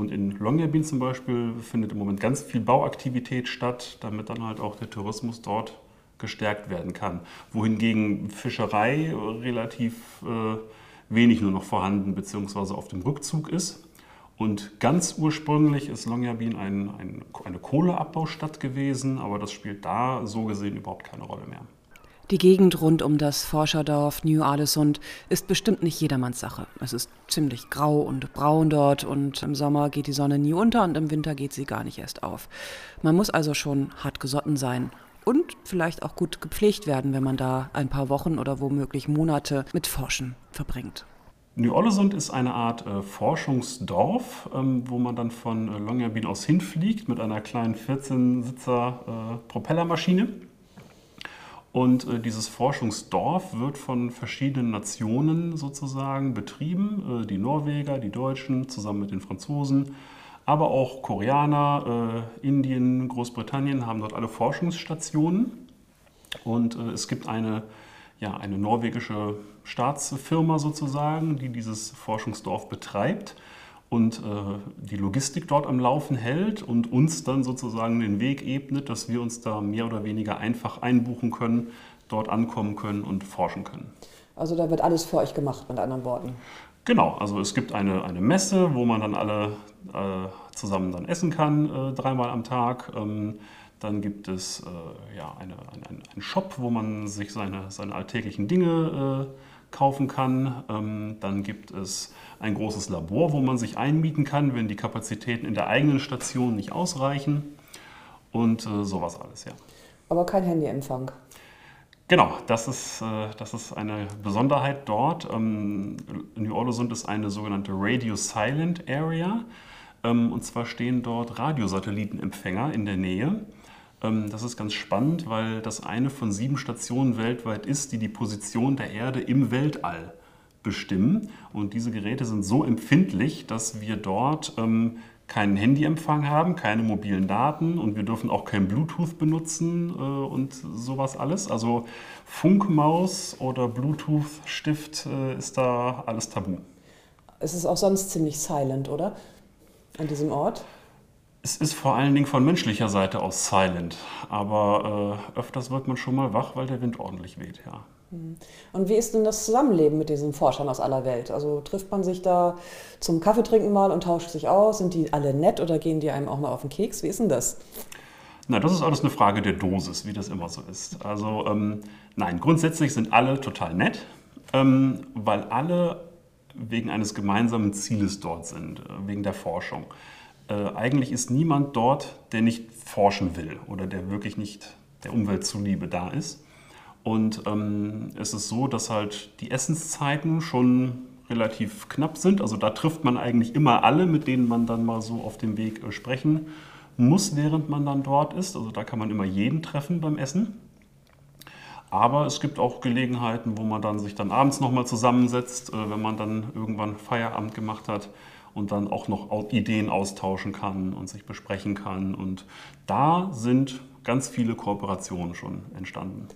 Und 0.00 0.10
in 0.10 0.30
Longyearbyen 0.38 0.82
zum 0.82 0.98
Beispiel 0.98 1.52
findet 1.60 1.92
im 1.92 1.98
Moment 1.98 2.20
ganz 2.20 2.42
viel 2.42 2.62
Bauaktivität 2.62 3.48
statt, 3.48 3.98
damit 4.00 4.30
dann 4.30 4.42
halt 4.42 4.58
auch 4.58 4.76
der 4.76 4.88
Tourismus 4.88 5.42
dort 5.42 5.78
gestärkt 6.16 6.70
werden 6.70 6.94
kann. 6.94 7.20
Wohingegen 7.52 8.30
Fischerei 8.30 9.14
relativ 9.14 9.94
äh, 10.22 10.56
wenig 11.10 11.42
nur 11.42 11.50
noch 11.50 11.64
vorhanden 11.64 12.14
bzw. 12.14 12.72
auf 12.72 12.88
dem 12.88 13.02
Rückzug 13.02 13.50
ist. 13.50 13.84
Und 14.38 14.80
ganz 14.80 15.16
ursprünglich 15.18 15.90
ist 15.90 16.06
Longyearbyen 16.06 16.56
ein, 16.56 16.90
ein, 16.98 17.22
eine 17.44 17.58
Kohleabbaustadt 17.58 18.58
gewesen, 18.58 19.18
aber 19.18 19.38
das 19.38 19.52
spielt 19.52 19.84
da 19.84 20.26
so 20.26 20.44
gesehen 20.46 20.76
überhaupt 20.76 21.04
keine 21.04 21.24
Rolle 21.24 21.46
mehr. 21.46 21.60
Die 22.30 22.38
Gegend 22.38 22.80
rund 22.80 23.02
um 23.02 23.18
das 23.18 23.42
Forscherdorf 23.42 24.22
New-Alesund 24.22 25.00
ist 25.30 25.48
bestimmt 25.48 25.82
nicht 25.82 26.00
jedermanns 26.00 26.38
Sache. 26.38 26.68
Es 26.78 26.92
ist 26.92 27.10
ziemlich 27.26 27.70
grau 27.70 28.02
und 28.02 28.32
braun 28.32 28.70
dort 28.70 29.02
und 29.02 29.42
im 29.42 29.56
Sommer 29.56 29.90
geht 29.90 30.06
die 30.06 30.12
Sonne 30.12 30.38
nie 30.38 30.52
unter 30.52 30.84
und 30.84 30.96
im 30.96 31.10
Winter 31.10 31.34
geht 31.34 31.52
sie 31.52 31.64
gar 31.64 31.82
nicht 31.82 31.98
erst 31.98 32.22
auf. 32.22 32.48
Man 33.02 33.16
muss 33.16 33.30
also 33.30 33.52
schon 33.52 33.90
hart 33.96 34.20
gesotten 34.20 34.56
sein 34.56 34.92
und 35.24 35.56
vielleicht 35.64 36.04
auch 36.04 36.14
gut 36.14 36.40
gepflegt 36.40 36.86
werden, 36.86 37.12
wenn 37.12 37.24
man 37.24 37.36
da 37.36 37.68
ein 37.72 37.88
paar 37.88 38.08
Wochen 38.08 38.38
oder 38.38 38.60
womöglich 38.60 39.08
Monate 39.08 39.64
mit 39.72 39.88
Forschen 39.88 40.36
verbringt. 40.52 41.06
New-Olesund 41.56 42.14
ist 42.14 42.30
eine 42.30 42.54
Art 42.54 42.86
äh, 42.86 43.02
Forschungsdorf, 43.02 44.48
ähm, 44.54 44.84
wo 44.88 45.00
man 45.00 45.16
dann 45.16 45.32
von 45.32 45.66
äh, 45.66 45.78
Longyearbyen 45.78 46.26
aus 46.26 46.44
hinfliegt 46.44 47.08
mit 47.08 47.18
einer 47.18 47.40
kleinen 47.40 47.74
14-Sitzer 47.74 49.00
äh, 49.08 49.48
Propellermaschine 49.48 50.28
Und 51.72 52.06
äh, 52.08 52.18
dieses 52.18 52.48
Forschungsdorf 52.48 53.58
wird 53.58 53.78
von 53.78 54.10
verschiedenen 54.10 54.70
Nationen 54.70 55.56
sozusagen 55.56 56.34
betrieben. 56.34 57.22
Äh, 57.22 57.26
die 57.26 57.38
Norweger, 57.38 57.98
die 57.98 58.10
Deutschen 58.10 58.68
zusammen 58.68 59.00
mit 59.00 59.12
den 59.12 59.20
Franzosen, 59.20 59.94
aber 60.46 60.70
auch 60.70 61.02
Koreaner, 61.02 62.24
äh, 62.42 62.46
Indien, 62.46 63.08
Großbritannien 63.08 63.86
haben 63.86 64.00
dort 64.00 64.14
alle 64.14 64.28
Forschungsstationen. 64.28 65.68
Und 66.44 66.76
äh, 66.76 66.90
es 66.90 67.06
gibt 67.06 67.28
eine, 67.28 67.62
ja, 68.18 68.36
eine 68.36 68.58
norwegische 68.58 69.36
Staatsfirma 69.62 70.58
sozusagen, 70.58 71.38
die 71.38 71.50
dieses 71.50 71.90
Forschungsdorf 71.90 72.68
betreibt 72.68 73.36
und 73.90 74.18
äh, 74.18 74.22
die 74.78 74.96
Logistik 74.96 75.48
dort 75.48 75.66
am 75.66 75.78
Laufen 75.78 76.16
hält 76.16 76.62
und 76.62 76.90
uns 76.90 77.24
dann 77.24 77.42
sozusagen 77.42 78.00
den 78.00 78.20
Weg 78.20 78.46
ebnet, 78.46 78.88
dass 78.88 79.08
wir 79.08 79.20
uns 79.20 79.40
da 79.40 79.60
mehr 79.60 79.84
oder 79.84 80.04
weniger 80.04 80.38
einfach 80.38 80.80
einbuchen 80.80 81.32
können, 81.32 81.72
dort 82.08 82.28
ankommen 82.28 82.76
können 82.76 83.02
und 83.02 83.24
forschen 83.24 83.64
können. 83.64 83.92
Also 84.36 84.56
da 84.56 84.70
wird 84.70 84.80
alles 84.80 85.04
für 85.04 85.18
euch 85.18 85.34
gemacht, 85.34 85.68
mit 85.68 85.78
anderen 85.78 86.04
Worten. 86.04 86.34
Genau, 86.84 87.16
also 87.18 87.40
es 87.40 87.52
gibt 87.52 87.72
eine, 87.72 88.04
eine 88.04 88.20
Messe, 88.20 88.74
wo 88.74 88.84
man 88.84 89.00
dann 89.00 89.14
alle 89.14 89.52
äh, 89.92 90.28
zusammen 90.54 90.92
dann 90.92 91.06
essen 91.06 91.30
kann, 91.30 91.68
äh, 91.68 91.92
dreimal 91.92 92.30
am 92.30 92.44
Tag. 92.44 92.92
Ähm, 92.96 93.40
dann 93.80 94.00
gibt 94.00 94.28
es 94.28 94.60
äh, 94.60 95.16
ja, 95.16 95.36
eine, 95.38 95.54
ein, 95.54 96.02
einen 96.12 96.22
Shop, 96.22 96.54
wo 96.58 96.70
man 96.70 97.08
sich 97.08 97.32
seine, 97.32 97.70
seine 97.70 97.94
alltäglichen 97.94 98.46
Dinge 98.46 99.26
äh, 99.28 99.49
kaufen 99.70 100.08
kann. 100.08 100.64
Ähm, 100.68 101.16
dann 101.20 101.42
gibt 101.42 101.70
es 101.70 102.12
ein 102.38 102.54
großes 102.54 102.88
Labor, 102.88 103.32
wo 103.32 103.40
man 103.40 103.58
sich 103.58 103.76
einmieten 103.78 104.24
kann, 104.24 104.54
wenn 104.54 104.68
die 104.68 104.76
Kapazitäten 104.76 105.46
in 105.46 105.54
der 105.54 105.66
eigenen 105.66 106.00
Station 106.00 106.56
nicht 106.56 106.72
ausreichen. 106.72 107.56
Und 108.32 108.66
äh, 108.66 108.84
sowas 108.84 109.20
alles, 109.20 109.44
ja. 109.44 109.52
Aber 110.08 110.26
kein 110.26 110.44
Handyempfang. 110.44 111.10
Genau, 112.08 112.32
das 112.48 112.66
ist, 112.66 113.02
äh, 113.02 113.28
das 113.38 113.54
ist 113.54 113.72
eine 113.72 114.08
Besonderheit 114.22 114.88
dort. 114.88 115.28
Ähm, 115.32 115.96
New 116.34 116.54
Orleans 116.54 116.92
ist 116.92 117.08
eine 117.08 117.30
sogenannte 117.30 117.72
Radio 117.72 118.16
Silent 118.16 118.90
Area. 118.90 119.44
Ähm, 120.02 120.32
und 120.32 120.44
zwar 120.44 120.66
stehen 120.66 121.02
dort 121.02 121.38
Radiosatellitenempfänger 121.38 122.72
in 122.74 122.84
der 122.84 122.96
Nähe. 122.96 123.46
Ähm, 124.02 124.30
das 124.30 124.42
ist 124.42 124.56
ganz 124.56 124.72
spannend, 124.72 125.28
weil 125.28 125.60
das 125.60 125.84
eine 125.84 126.10
von 126.10 126.32
sieben 126.32 126.56
Stationen 126.56 127.16
weltweit 127.16 127.66
ist, 127.66 127.92
die 127.92 127.98
die 127.98 128.08
Position 128.08 128.76
der 128.76 128.90
Erde 128.90 129.20
im 129.20 129.50
Weltall 129.50 130.14
bestimmen. 130.62 131.30
Und 131.52 131.74
diese 131.74 131.90
Geräte 131.90 132.24
sind 132.24 132.42
so 132.42 132.64
empfindlich, 132.64 133.46
dass 133.46 133.80
wir 133.80 133.96
dort 133.96 134.54
ähm, 134.58 134.98
keinen 135.26 135.56
Handyempfang 135.56 136.28
haben, 136.28 136.56
keine 136.56 136.82
mobilen 136.82 137.28
Daten 137.28 137.78
und 137.78 137.94
wir 137.94 138.02
dürfen 138.02 138.30
auch 138.30 138.44
kein 138.44 138.66
Bluetooth 138.66 139.16
benutzen 139.16 139.90
äh, 139.90 139.92
und 139.92 140.52
sowas 140.52 141.16
alles. 141.16 141.50
Also 141.50 141.86
Funkmaus 142.24 143.36
oder 143.38 143.68
Bluetooth-Stift 143.68 145.06
äh, 145.06 145.38
ist 145.38 145.56
da 145.56 146.02
alles 146.06 146.30
tabu. 146.30 146.58
Es 147.38 147.54
ist 147.54 147.64
auch 147.64 147.76
sonst 147.76 148.10
ziemlich 148.10 148.38
silent, 148.38 148.88
oder? 148.88 149.16
An 149.98 150.08
diesem 150.08 150.32
Ort? 150.32 150.64
Es 151.42 151.56
ist 151.56 151.72
vor 151.72 151.94
allen 151.94 152.14
Dingen 152.14 152.26
von 152.26 152.44
menschlicher 152.44 152.88
Seite 152.88 153.20
aus 153.20 153.48
silent, 153.48 153.96
aber 154.28 155.18
äh, 155.34 155.38
öfters 155.38 155.70
wird 155.70 155.88
man 155.88 155.96
schon 155.96 156.14
mal 156.14 156.34
wach, 156.34 156.54
weil 156.54 156.66
der 156.66 156.82
Wind 156.82 157.00
ordentlich 157.00 157.38
weht, 157.38 157.60
ja. 157.64 157.84
Hm. 158.10 158.36
Und 158.72 158.88
wie 158.88 158.94
ist 158.94 159.14
denn 159.14 159.24
das 159.24 159.46
Zusammenleben 159.46 159.96
mit 159.96 160.10
diesen 160.10 160.34
Forschern 160.34 160.68
aus 160.68 160.80
aller 160.80 161.04
Welt? 161.04 161.30
Also 161.30 161.60
trifft 161.62 161.90
man 161.90 162.04
sich 162.04 162.20
da 162.20 162.58
zum 162.98 163.20
Kaffeetrinken 163.20 163.72
mal 163.72 163.90
und 163.90 164.02
tauscht 164.02 164.30
sich 164.30 164.48
aus? 164.48 164.78
Sind 164.78 164.92
die 164.92 165.12
alle 165.12 165.32
nett 165.32 165.60
oder 165.60 165.78
gehen 165.78 166.00
die 166.00 166.10
einem 166.10 166.28
auch 166.28 166.38
mal 166.38 166.50
auf 166.50 166.60
den 166.60 166.70
Keks? 166.70 167.02
Wie 167.02 167.08
ist 167.08 167.20
denn 167.20 167.28
das? 167.28 167.56
Na, 168.48 168.58
das 168.60 168.72
ist 168.72 168.82
alles 168.82 169.00
eine 169.00 169.10
Frage 169.10 169.40
der 169.42 169.52
Dosis, 169.54 170.04
wie 170.06 170.12
das 170.12 170.28
immer 170.28 170.48
so 170.48 170.60
ist. 170.68 171.04
Also 171.06 171.46
ähm, 171.46 171.82
nein, 172.16 172.40
grundsätzlich 172.40 172.92
sind 172.92 173.12
alle 173.12 173.40
total 173.40 173.74
nett, 173.74 174.04
ähm, 174.52 175.06
weil 175.14 175.44
alle 175.44 176.04
wegen 176.54 176.90
eines 176.90 177.14
gemeinsamen 177.14 177.72
Zieles 177.72 178.18
dort 178.18 178.46
sind, 178.46 178.80
äh, 178.80 178.82
wegen 179.06 179.22
der 179.22 179.34
Forschung 179.34 179.84
eigentlich 180.54 181.12
ist 181.12 181.30
niemand 181.30 181.76
dort, 181.76 182.16
der 182.32 182.42
nicht 182.42 182.72
forschen 182.72 183.36
will 183.36 183.58
oder 183.68 183.86
der 183.86 184.10
wirklich 184.10 184.36
nicht 184.36 184.74
der 185.04 185.12
Umwelt 185.12 185.46
zuliebe 185.46 185.88
da 185.88 186.08
ist. 186.08 186.44
Und 187.02 187.44
ähm, 187.46 188.10
es 188.16 188.34
ist 188.34 188.48
so, 188.48 188.66
dass 188.66 188.90
halt 188.90 189.40
die 189.40 189.50
Essenszeiten 189.50 190.40
schon 190.40 191.06
relativ 191.30 191.88
knapp 191.88 192.18
sind. 192.18 192.42
Also 192.42 192.56
da 192.56 192.70
trifft 192.70 193.04
man 193.04 193.16
eigentlich 193.16 193.54
immer 193.54 193.84
alle, 193.84 194.06
mit 194.06 194.26
denen 194.26 194.48
man 194.48 194.66
dann 194.66 194.84
mal 194.84 195.00
so 195.00 195.22
auf 195.22 195.38
dem 195.38 195.56
Weg 195.56 195.82
äh, 195.84 195.92
sprechen 195.92 196.48
muss, 196.96 197.36
während 197.36 197.70
man 197.70 197.86
dann 197.86 198.02
dort 198.02 198.34
ist. 198.34 198.56
Also 198.56 198.70
da 198.70 198.84
kann 198.84 198.98
man 198.98 199.10
immer 199.10 199.24
jeden 199.24 199.62
treffen 199.62 200.00
beim 200.00 200.18
Essen. 200.18 200.58
Aber 201.90 202.26
es 202.26 202.40
gibt 202.40 202.58
auch 202.58 202.80
Gelegenheiten, 202.80 203.56
wo 203.56 203.62
man 203.62 203.82
dann 203.82 203.98
sich 203.98 204.14
dann 204.14 204.30
abends 204.30 204.60
nochmal 204.60 204.86
zusammensetzt, 204.86 205.72
äh, 205.72 205.90
wenn 205.90 206.02
man 206.02 206.16
dann 206.16 206.44
irgendwann 206.54 206.96
Feierabend 206.96 207.54
gemacht 207.54 207.88
hat 207.88 208.10
und 208.54 208.72
dann 208.72 208.88
auch 208.88 209.08
noch 209.08 209.30
Ideen 209.52 209.88
austauschen 209.88 210.52
kann 210.52 210.92
und 210.92 211.08
sich 211.08 211.24
besprechen 211.24 211.74
kann. 211.74 212.14
Und 212.14 212.46
da 212.86 213.30
sind 213.32 213.80
ganz 214.04 214.28
viele 214.28 214.54
Kooperationen 214.54 215.34
schon 215.34 215.62
entstanden. 215.76 216.28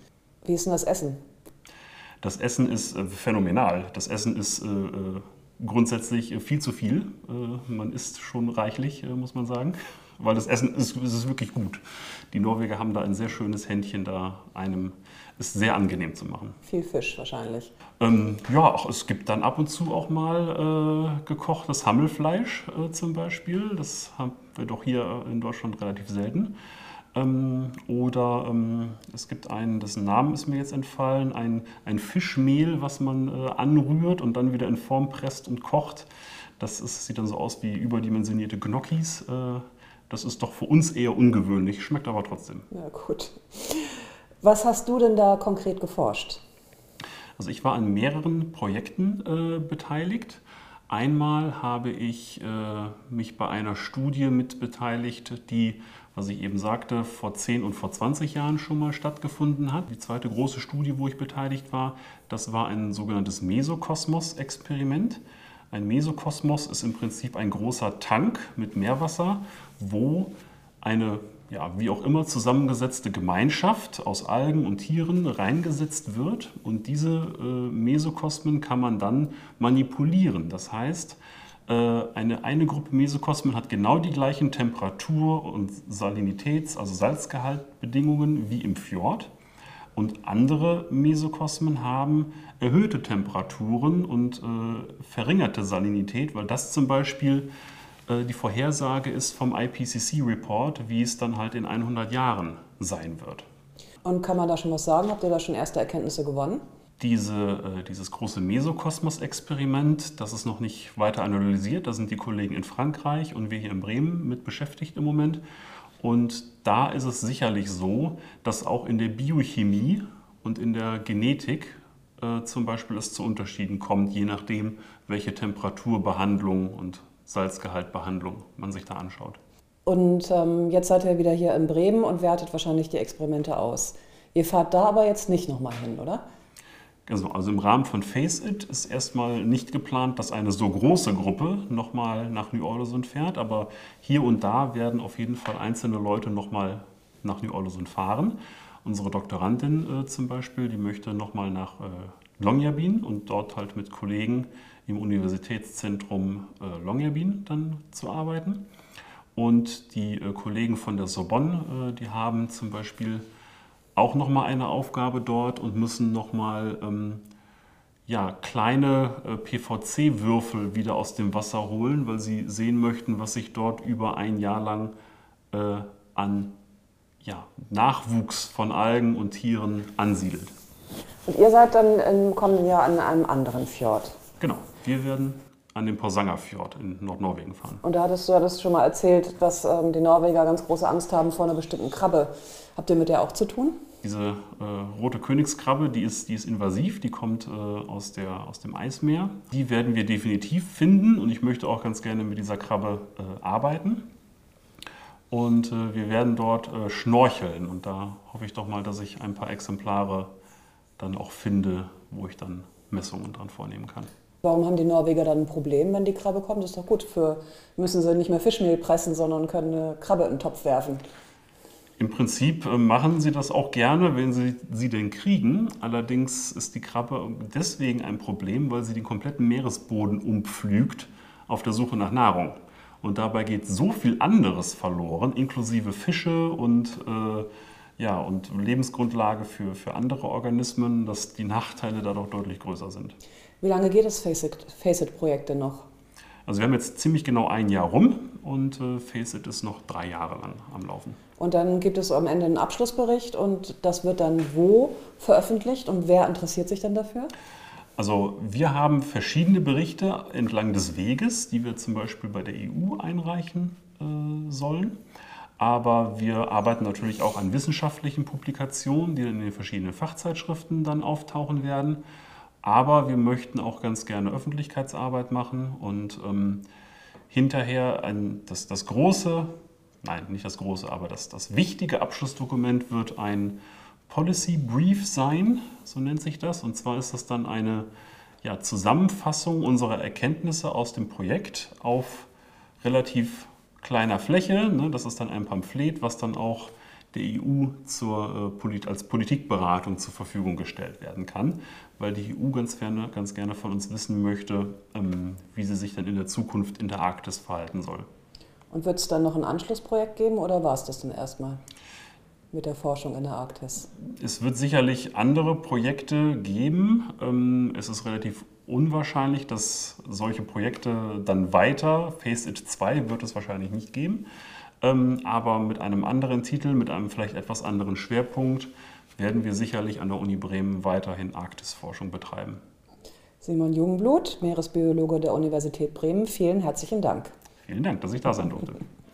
Wie 0.45 0.53
ist 0.53 0.65
denn 0.65 0.73
das 0.73 0.83
Essen? 0.83 1.17
Das 2.21 2.37
Essen 2.37 2.71
ist 2.71 2.95
äh, 2.95 3.05
phänomenal. 3.05 3.85
Das 3.93 4.07
Essen 4.07 4.35
ist 4.35 4.63
äh, 4.63 4.67
äh 4.67 5.21
grundsätzlich 5.65 6.35
viel 6.43 6.59
zu 6.59 6.71
viel. 6.71 7.07
Äh, 7.29 7.71
man 7.71 7.93
isst 7.93 8.19
schon 8.19 8.49
reichlich, 8.49 9.03
äh, 9.03 9.07
muss 9.07 9.35
man 9.35 9.45
sagen, 9.45 9.73
weil 10.17 10.35
das 10.35 10.47
Essen 10.47 10.75
ist, 10.75 10.97
ist 10.97 11.27
wirklich 11.27 11.53
gut. 11.53 11.79
Die 12.33 12.39
Norweger 12.39 12.79
haben 12.79 12.93
da 12.93 13.01
ein 13.01 13.13
sehr 13.13 13.29
schönes 13.29 13.69
Händchen, 13.69 14.03
da 14.03 14.43
einem 14.53 14.91
ist 15.37 15.53
sehr 15.53 15.75
angenehm 15.75 16.15
zu 16.15 16.25
machen. 16.25 16.53
Viel 16.61 16.83
Fisch 16.83 17.17
wahrscheinlich. 17.17 17.73
Ähm, 17.99 18.37
ja, 18.51 18.61
auch, 18.61 18.89
es 18.89 19.05
gibt 19.05 19.29
dann 19.29 19.43
ab 19.43 19.59
und 19.59 19.69
zu 19.69 19.93
auch 19.93 20.09
mal 20.09 21.19
äh, 21.21 21.27
gekochtes 21.27 21.85
Hammelfleisch 21.85 22.65
äh, 22.69 22.91
zum 22.91 23.13
Beispiel. 23.13 23.75
Das 23.75 24.11
haben 24.17 24.33
wir 24.55 24.65
doch 24.65 24.83
hier 24.83 25.25
in 25.29 25.41
Deutschland 25.41 25.81
relativ 25.81 26.07
selten. 26.07 26.55
Ähm, 27.15 27.71
oder 27.87 28.45
ähm, 28.49 28.89
es 29.13 29.27
gibt 29.27 29.49
einen, 29.49 29.79
dessen 29.79 30.05
Namen 30.05 30.33
ist 30.33 30.47
mir 30.47 30.57
jetzt 30.57 30.73
entfallen, 30.73 31.33
ein, 31.33 31.63
ein 31.85 31.99
Fischmehl, 31.99 32.81
was 32.81 32.99
man 32.99 33.27
äh, 33.27 33.49
anrührt 33.51 34.21
und 34.21 34.33
dann 34.33 34.53
wieder 34.53 34.67
in 34.67 34.77
Form 34.77 35.09
presst 35.09 35.47
und 35.47 35.61
kocht. 35.61 36.05
Das 36.59 36.79
ist, 36.79 37.05
sieht 37.07 37.17
dann 37.17 37.27
so 37.27 37.37
aus 37.37 37.61
wie 37.61 37.73
überdimensionierte 37.73 38.57
Gnocchis. 38.57 39.21
Äh, 39.23 39.59
das 40.09 40.23
ist 40.23 40.43
doch 40.43 40.53
für 40.53 40.65
uns 40.65 40.91
eher 40.91 41.17
ungewöhnlich, 41.17 41.83
schmeckt 41.83 42.07
aber 42.07 42.23
trotzdem. 42.23 42.61
Ja, 42.71 42.87
gut. 42.89 43.31
Was 44.45 44.63
hast 44.63 44.87
du 44.89 44.99
denn 44.99 45.15
da 45.15 45.37
konkret 45.37 45.79
geforscht? 45.79 46.39
Also 47.39 47.49
ich 47.49 47.63
war 47.63 47.73
an 47.73 47.91
mehreren 47.91 48.51
Projekten 48.51 49.23
äh, 49.25 49.59
beteiligt. 49.59 50.39
Einmal 50.87 51.63
habe 51.63 51.89
ich 51.89 52.41
äh, 52.41 52.45
mich 53.09 53.39
bei 53.39 53.47
einer 53.47 53.75
Studie 53.75 54.29
mit 54.29 54.59
beteiligt, 54.59 55.49
die, 55.49 55.81
was 56.13 56.27
ich 56.27 56.43
eben 56.43 56.59
sagte, 56.59 57.03
vor 57.03 57.33
10 57.33 57.63
und 57.63 57.73
vor 57.73 57.89
20 57.89 58.35
Jahren 58.35 58.59
schon 58.59 58.77
mal 58.77 58.93
stattgefunden 58.93 59.73
hat. 59.73 59.89
Die 59.89 59.97
zweite 59.97 60.29
große 60.29 60.59
Studie, 60.59 60.99
wo 60.99 61.07
ich 61.07 61.17
beteiligt 61.17 61.73
war, 61.73 61.97
das 62.29 62.53
war 62.53 62.67
ein 62.67 62.93
sogenanntes 62.93 63.41
Mesokosmos-Experiment. 63.41 65.21
Ein 65.71 65.87
Mesokosmos 65.87 66.67
ist 66.67 66.83
im 66.83 66.93
Prinzip 66.93 67.35
ein 67.35 67.49
großer 67.49 67.99
Tank 67.99 68.39
mit 68.57 68.75
Meerwasser, 68.75 69.41
wo 69.79 70.33
eine 70.81 71.19
ja, 71.49 71.71
wie 71.77 71.89
auch 71.89 72.03
immer 72.03 72.25
zusammengesetzte 72.25 73.11
Gemeinschaft 73.11 74.05
aus 74.05 74.25
Algen 74.25 74.65
und 74.65 74.77
Tieren 74.77 75.27
reingesetzt 75.27 76.17
wird 76.17 76.51
und 76.63 76.87
diese 76.87 77.33
äh, 77.39 77.43
Mesokosmen 77.43 78.61
kann 78.61 78.79
man 78.79 78.99
dann 78.99 79.29
manipulieren. 79.59 80.49
Das 80.49 80.73
heißt, 80.73 81.17
äh, 81.67 81.73
eine, 81.73 82.43
eine 82.43 82.65
Gruppe 82.65 82.95
Mesokosmen 82.95 83.55
hat 83.55 83.69
genau 83.69 83.99
die 83.99 84.11
gleichen 84.11 84.51
Temperatur- 84.51 85.45
und 85.45 85.71
Salinitäts-, 85.89 86.77
also 86.77 86.93
Salzgehaltbedingungen 86.93 88.49
wie 88.49 88.61
im 88.61 88.75
Fjord. 88.75 89.29
Und 89.95 90.27
andere 90.27 90.87
Mesokosmen 90.91 91.81
haben 91.81 92.33
erhöhte 92.59 93.01
Temperaturen 93.01 94.03
und 94.03 94.39
äh, 94.39 95.03
verringerte 95.03 95.63
Salinität, 95.63 96.35
weil 96.35 96.45
das 96.45 96.73
zum 96.73 96.87
Beispiel 96.87 97.49
die 98.09 98.33
Vorhersage 98.33 99.09
ist 99.09 99.33
vom 99.33 99.55
IPCC-Report, 99.55 100.87
wie 100.89 101.01
es 101.01 101.17
dann 101.17 101.37
halt 101.37 101.55
in 101.55 101.65
100 101.65 102.11
Jahren 102.11 102.57
sein 102.79 103.19
wird. 103.25 103.43
Und 104.03 104.21
kann 104.21 104.37
man 104.37 104.47
da 104.47 104.55
schon 104.55 104.71
was 104.71 104.85
sagen? 104.85 105.09
Habt 105.09 105.23
ihr 105.23 105.29
da 105.29 105.39
schon 105.39 105.55
erste 105.55 105.79
Erkenntnisse 105.79 106.23
gewonnen? 106.23 106.61
Diese, 107.01 107.33
äh, 107.79 107.83
dieses 107.83 108.11
große 108.11 108.39
Mesokosmos-Experiment, 108.39 110.21
das 110.21 110.31
ist 110.31 110.45
noch 110.45 110.59
nicht 110.59 110.97
weiter 110.97 111.23
analysiert. 111.23 111.87
Da 111.87 111.93
sind 111.93 112.11
die 112.11 112.15
Kollegen 112.15 112.53
in 112.53 112.63
Frankreich 112.63 113.35
und 113.35 113.49
wir 113.49 113.57
hier 113.57 113.71
in 113.71 113.79
Bremen 113.79 114.27
mit 114.27 114.43
beschäftigt 114.43 114.95
im 114.95 115.03
Moment. 115.03 115.41
Und 116.01 116.43
da 116.63 116.89
ist 116.89 117.05
es 117.05 117.19
sicherlich 117.21 117.71
so, 117.71 118.19
dass 118.43 118.65
auch 118.65 118.85
in 118.85 118.99
der 118.99 119.07
Biochemie 119.07 120.03
und 120.43 120.59
in 120.59 120.73
der 120.73 120.99
Genetik 120.99 121.75
äh, 122.21 122.43
zum 122.43 122.65
Beispiel 122.65 122.97
es 122.97 123.11
zu 123.11 123.23
Unterschieden 123.23 123.79
kommt, 123.79 124.13
je 124.13 124.25
nachdem, 124.25 124.77
welche 125.07 125.33
Temperaturbehandlung 125.33 126.73
und 126.73 127.01
Salzgehaltbehandlung 127.25 128.43
man 128.57 128.71
sich 128.71 128.85
da 128.85 128.95
anschaut. 128.95 129.35
Und 129.83 130.31
ähm, 130.31 130.71
jetzt 130.71 130.87
seid 130.87 131.05
ihr 131.05 131.17
wieder 131.17 131.31
hier 131.31 131.53
in 131.55 131.67
Bremen 131.67 132.03
und 132.03 132.21
wertet 132.21 132.51
wahrscheinlich 132.53 132.89
die 132.89 132.97
Experimente 132.97 133.57
aus. 133.57 133.95
Ihr 134.33 134.45
fahrt 134.45 134.73
da 134.73 134.85
aber 134.85 135.05
jetzt 135.05 135.29
nicht 135.29 135.47
nochmal 135.47 135.73
hin, 135.75 135.99
oder? 135.99 136.23
Also, 137.07 137.29
also 137.29 137.51
im 137.51 137.59
Rahmen 137.59 137.85
von 137.85 138.01
Face 138.01 138.43
It 138.43 138.63
ist 138.63 138.85
erstmal 138.85 139.43
nicht 139.45 139.71
geplant, 139.71 140.17
dass 140.17 140.31
eine 140.31 140.51
so 140.51 140.67
große 140.67 141.13
Gruppe 141.13 141.59
nochmal 141.69 142.29
nach 142.31 142.51
New 142.51 142.65
Orleans 142.65 143.07
fährt, 143.07 143.37
aber 143.37 143.67
hier 144.01 144.23
und 144.23 144.43
da 144.43 144.73
werden 144.73 144.99
auf 144.99 145.19
jeden 145.19 145.35
Fall 145.35 145.57
einzelne 145.57 145.97
Leute 145.97 146.31
nochmal 146.31 146.83
nach 147.21 147.43
New 147.43 147.53
Orleans 147.53 147.87
fahren. 147.87 148.39
Unsere 148.83 149.11
Doktorandin 149.11 150.01
äh, 150.01 150.05
zum 150.05 150.27
Beispiel, 150.27 150.67
die 150.67 150.77
möchte 150.77 151.13
nochmal 151.13 151.51
nach 151.51 151.79
äh, 151.79 152.43
Longyearbyen 152.43 153.03
und 153.03 153.29
dort 153.29 153.55
halt 153.55 153.75
mit 153.75 153.91
Kollegen 153.91 154.47
im 154.87 154.99
Universitätszentrum 154.99 156.47
äh, 156.61 156.83
Longyearbyen 156.83 157.45
dann 157.45 157.77
zu 157.91 158.09
arbeiten. 158.09 158.65
Und 159.35 159.95
die 159.95 160.15
äh, 160.15 160.31
Kollegen 160.33 160.77
von 160.77 160.97
der 160.97 161.07
Sorbonne, 161.07 161.89
äh, 161.89 161.93
die 161.93 162.09
haben 162.09 162.49
zum 162.49 162.69
Beispiel 162.69 163.21
auch 163.95 164.15
nochmal 164.15 164.47
eine 164.47 164.67
Aufgabe 164.67 165.21
dort 165.21 165.59
und 165.59 165.75
müssen 165.75 166.11
nochmal 166.11 166.77
ähm, 166.81 167.21
ja, 168.07 168.37
kleine 168.41 169.39
PVC-Würfel 169.45 170.75
wieder 170.75 170.95
aus 170.95 171.15
dem 171.15 171.33
Wasser 171.33 171.69
holen, 171.69 172.05
weil 172.05 172.19
sie 172.19 172.47
sehen 172.47 172.77
möchten, 172.77 173.19
was 173.19 173.33
sich 173.33 173.53
dort 173.53 173.81
über 173.81 174.17
ein 174.17 174.37
Jahr 174.37 174.61
lang 174.61 174.93
äh, 175.53 175.77
an 176.13 176.51
ja, 177.21 177.47
Nachwuchs 177.71 178.45
von 178.45 178.71
Algen 178.71 179.15
und 179.15 179.31
Tieren 179.31 179.85
ansiedelt. 179.97 180.47
Und 181.25 181.39
ihr 181.39 181.49
seid 181.49 181.73
dann 181.73 181.99
im 181.99 182.35
kommenden 182.35 182.67
Jahr 182.67 182.83
an 182.83 182.99
einem 182.99 183.25
anderen 183.25 183.65
Fjord? 183.65 184.11
Wir 184.85 185.03
werden 185.03 185.33
an 185.73 185.85
den 185.85 185.97
Porsangerfjord 185.97 186.77
in 186.79 186.97
Nordnorwegen 187.01 187.53
fahren. 187.53 187.79
Und 187.81 187.95
da 187.95 188.03
hattest 188.03 188.29
du 188.29 188.33
hattest 188.33 188.61
schon 188.61 188.71
mal 188.71 188.83
erzählt, 188.83 189.41
dass 189.41 189.65
ähm, 189.65 189.91
die 189.91 189.99
Norweger 189.99 190.45
ganz 190.45 190.65
große 190.65 190.87
Angst 190.87 191.11
haben 191.11 191.31
vor 191.31 191.45
einer 191.45 191.55
bestimmten 191.55 191.89
Krabbe. 191.89 192.29
Habt 192.77 192.89
ihr 192.89 192.95
mit 192.95 193.09
der 193.09 193.21
auch 193.21 193.33
zu 193.33 193.45
tun? 193.45 193.73
Diese 194.03 194.35
äh, 194.59 195.01
rote 195.01 195.19
Königskrabbe, 195.19 195.89
die 195.89 196.03
ist, 196.03 196.29
die 196.29 196.35
ist 196.35 196.45
invasiv, 196.45 197.01
die 197.01 197.09
kommt 197.09 197.47
äh, 197.47 197.51
aus, 197.51 198.13
der, 198.13 198.47
aus 198.47 198.59
dem 198.59 198.75
Eismeer. 198.75 199.29
Die 199.51 199.69
werden 199.69 199.95
wir 199.95 200.05
definitiv 200.05 200.71
finden 200.71 201.17
und 201.19 201.29
ich 201.29 201.41
möchte 201.41 201.67
auch 201.67 201.83
ganz 201.83 202.01
gerne 202.01 202.23
mit 202.23 202.37
dieser 202.37 202.55
Krabbe 202.55 203.01
äh, 203.17 203.43
arbeiten. 203.43 204.03
Und 205.29 205.71
äh, 205.71 205.95
wir 205.95 206.09
werden 206.09 206.35
dort 206.35 206.71
äh, 206.71 206.89
schnorcheln 206.89 207.65
und 207.65 207.85
da 207.85 208.15
hoffe 208.31 208.45
ich 208.45 208.53
doch 208.53 208.67
mal, 208.67 208.83
dass 208.83 208.99
ich 208.99 209.21
ein 209.21 209.33
paar 209.33 209.49
Exemplare 209.49 210.27
dann 210.99 211.17
auch 211.17 211.31
finde, 211.31 211.89
wo 212.11 212.27
ich 212.27 212.37
dann 212.37 212.63
Messungen 212.91 213.33
dran 213.33 213.49
vornehmen 213.49 213.87
kann. 213.87 214.05
Warum 214.45 214.63
haben 214.63 214.75
die 214.77 214.83
Norweger 214.83 215.25
dann 215.25 215.39
ein 215.39 215.45
Problem, 215.47 215.91
wenn 215.91 216.05
die 216.05 216.13
Krabbe 216.13 216.39
kommt? 216.39 216.61
Das 216.63 216.69
ist 216.69 216.77
doch 216.77 216.85
gut. 216.85 217.01
Für 217.01 217.37
müssen 217.77 218.03
sie 218.03 218.13
nicht 218.13 218.29
mehr 218.29 218.39
Fischmehl 218.39 218.77
pressen, 218.77 219.15
sondern 219.15 219.47
können 219.47 219.73
eine 219.73 219.97
Krabbe 219.99 220.25
in 220.25 220.33
den 220.33 220.39
Topf 220.39 220.65
werfen. 220.65 220.99
Im 221.97 222.11
Prinzip 222.11 222.63
äh, 222.67 222.77
machen 222.77 223.21
sie 223.21 223.31
das 223.31 223.49
auch 223.49 223.71
gerne, 223.71 224.15
wenn 224.15 224.33
sie 224.33 224.55
sie 224.71 224.89
denn 224.89 225.09
kriegen. 225.09 225.69
Allerdings 225.81 226.51
ist 226.51 226.75
die 226.75 226.79
Krabbe 226.79 227.27
deswegen 227.55 228.03
ein 228.03 228.19
Problem, 228.19 228.69
weil 228.69 228.83
sie 228.83 228.93
den 228.93 229.03
kompletten 229.03 229.47
Meeresboden 229.47 230.19
umpflügt 230.19 231.07
auf 231.47 231.63
der 231.63 231.73
Suche 231.73 231.97
nach 231.97 232.11
Nahrung. 232.11 232.51
Und 233.01 233.17
dabei 233.17 233.45
geht 233.45 233.65
so 233.65 233.91
viel 233.91 234.17
anderes 234.19 234.75
verloren, 234.75 235.33
inklusive 235.33 235.91
Fische 235.91 236.49
und, 236.49 236.99
äh, 237.07 238.03
ja, 238.03 238.19
und 238.19 238.51
Lebensgrundlage 238.55 239.43
für, 239.43 239.73
für 239.73 239.95
andere 239.95 240.27
Organismen, 240.27 241.07
dass 241.07 241.33
die 241.33 241.45
Nachteile 241.45 242.03
da 242.03 242.13
doch 242.13 242.29
deutlich 242.29 242.59
größer 242.59 242.91
sind. 242.91 243.15
Wie 243.61 243.67
lange 243.67 243.89
geht 243.89 244.05
das 244.05 244.19
Faceit-Projekt 244.19 245.49
denn 245.49 245.59
noch? 245.59 245.83
Also 246.45 246.59
wir 246.59 246.67
haben 246.67 246.73
jetzt 246.73 246.99
ziemlich 246.99 247.23
genau 247.23 247.47
ein 247.47 247.69
Jahr 247.69 247.89
rum 247.89 248.19
und 248.43 248.79
äh, 248.79 248.99
Faceit 248.99 249.47
ist 249.47 249.63
noch 249.63 249.81
drei 249.81 250.07
Jahre 250.09 250.39
lang 250.39 250.53
am 250.73 250.85
Laufen. 250.85 251.15
Und 251.37 251.53
dann 251.53 251.79
gibt 251.79 251.97
es 251.97 252.11
am 252.11 252.27
Ende 252.27 252.45
einen 252.45 252.57
Abschlussbericht 252.57 253.35
und 253.35 253.75
das 253.81 254.05
wird 254.05 254.19
dann 254.19 254.45
wo 254.53 254.95
veröffentlicht 255.17 255.89
und 255.89 256.07
wer 256.07 256.27
interessiert 256.27 256.69
sich 256.69 256.79
dann 256.79 256.93
dafür? 256.93 257.27
Also 257.97 258.37
wir 258.41 258.73
haben 258.73 259.01
verschiedene 259.01 259.61
Berichte 259.61 260.25
entlang 260.33 260.73
des 260.73 260.97
Weges, 260.97 261.49
die 261.49 261.63
wir 261.63 261.77
zum 261.77 261.93
Beispiel 261.93 262.29
bei 262.29 262.43
der 262.43 262.53
EU 262.53 262.97
einreichen 262.99 263.75
äh, 263.99 264.51
sollen. 264.51 264.97
Aber 265.57 266.19
wir 266.19 266.51
arbeiten 266.51 266.83
natürlich 266.83 267.21
auch 267.21 267.37
an 267.37 267.53
wissenschaftlichen 267.53 268.25
Publikationen, 268.25 269.15
die 269.15 269.23
dann 269.23 269.35
in 269.35 269.39
den 269.39 269.51
verschiedenen 269.53 269.93
Fachzeitschriften 269.93 270.83
dann 270.83 271.01
auftauchen 271.01 271.63
werden. 271.63 272.03
Aber 272.65 273.07
wir 273.07 273.15
möchten 273.15 273.59
auch 273.59 273.79
ganz 273.79 274.07
gerne 274.07 274.31
Öffentlichkeitsarbeit 274.31 275.31
machen 275.31 275.75
und 275.79 276.19
ähm, 276.25 276.63
hinterher 277.29 278.03
ein, 278.03 278.41
das, 278.47 278.65
das 278.65 278.87
große, 278.87 279.47
nein, 280.01 280.25
nicht 280.29 280.43
das 280.43 280.57
große, 280.57 280.91
aber 280.91 281.07
das, 281.07 281.29
das 281.29 281.55
wichtige 281.55 282.01
Abschlussdokument 282.01 282.91
wird 282.91 283.19
ein 283.19 283.61
Policy 284.09 284.57
Brief 284.57 285.05
sein, 285.05 285.59
so 285.83 285.99
nennt 285.99 286.23
sich 286.23 286.39
das. 286.39 286.63
Und 286.63 286.75
zwar 286.75 286.97
ist 286.97 287.13
das 287.13 287.27
dann 287.27 287.45
eine 287.45 287.85
ja, 288.41 288.59
Zusammenfassung 288.59 289.63
unserer 289.63 290.01
Erkenntnisse 290.01 290.73
aus 290.73 290.91
dem 290.93 291.07
Projekt 291.07 291.69
auf 291.81 292.25
relativ 292.83 293.45
kleiner 293.83 294.17
Fläche. 294.17 294.69
Ne? 294.69 294.89
Das 294.89 295.05
ist 295.05 295.19
dann 295.19 295.29
ein 295.29 295.45
Pamphlet, 295.45 296.01
was 296.01 296.17
dann 296.17 296.35
auch 296.35 296.71
der 297.15 297.41
EU 297.41 297.67
zur, 297.85 298.53
äh, 298.63 298.87
als 298.87 299.03
Politikberatung 299.05 299.97
zur 299.97 300.13
Verfügung 300.13 300.55
gestellt 300.55 301.01
werden 301.01 301.25
kann, 301.25 301.61
weil 301.97 302.13
die 302.13 302.35
EU 302.35 302.51
ganz 302.51 302.77
gerne, 302.77 303.09
ganz 303.09 303.33
gerne 303.33 303.55
von 303.55 303.71
uns 303.71 303.91
wissen 303.91 304.21
möchte, 304.21 304.75
ähm, 304.93 305.35
wie 305.53 305.63
sie 305.63 305.75
sich 305.75 305.95
dann 305.95 306.05
in 306.07 306.15
der 306.15 306.27
Zukunft 306.27 306.77
in 306.77 306.87
der 306.87 306.99
Arktis 306.99 307.37
verhalten 307.37 307.81
soll. 307.81 308.05
Und 308.71 308.85
wird 308.85 308.99
es 308.99 309.07
dann 309.07 309.23
noch 309.23 309.35
ein 309.35 309.43
Anschlussprojekt 309.43 310.17
geben 310.17 310.37
oder 310.37 310.63
war 310.63 310.73
es 310.73 310.83
das 310.83 311.01
dann 311.01 311.11
erstmal? 311.11 311.57
mit 312.55 312.65
der 312.65 312.73
Forschung 312.73 313.15
in 313.15 313.23
der 313.23 313.33
Arktis? 313.33 313.91
Es 314.23 314.41
wird 314.41 314.57
sicherlich 314.57 315.15
andere 315.15 315.55
Projekte 315.55 316.37
geben. 316.37 317.11
Ähm, 317.21 317.73
es 317.77 317.89
ist 317.89 318.05
relativ 318.05 318.45
unwahrscheinlich, 318.65 319.45
dass 319.45 320.01
solche 320.09 320.41
Projekte 320.41 321.21
dann 321.23 321.53
weiter, 321.53 322.13
Face 322.19 322.47
It 322.47 322.57
2 322.57 323.09
wird 323.09 323.21
es 323.21 323.35
wahrscheinlich 323.35 323.69
nicht 323.71 323.93
geben, 323.93 324.25
ähm, 324.81 325.19
aber 325.23 325.59
mit 325.59 325.79
einem 325.79 326.03
anderen 326.03 326.43
Titel, 326.43 326.73
mit 326.73 326.89
einem 326.89 327.09
vielleicht 327.09 327.35
etwas 327.35 327.63
anderen 327.63 327.95
Schwerpunkt 327.95 328.67
werden 329.17 329.43
wir 329.43 329.53
sicherlich 329.53 330.01
an 330.01 330.09
der 330.09 330.19
Uni 330.19 330.35
Bremen 330.35 330.83
weiterhin 330.83 331.35
Arktisforschung 331.35 332.11
betreiben. 332.11 332.57
Simon 333.39 333.73
Jungblut, 333.73 334.39
Meeresbiologe 334.41 335.19
der 335.19 335.33
Universität 335.33 335.93
Bremen, 335.93 336.27
vielen 336.27 336.61
herzlichen 336.61 337.01
Dank. 337.01 337.29
Vielen 337.65 337.83
Dank, 337.83 338.01
dass 338.01 338.13
ich 338.13 338.21
da 338.21 338.33
sein 338.33 338.49
durfte. 338.49 338.73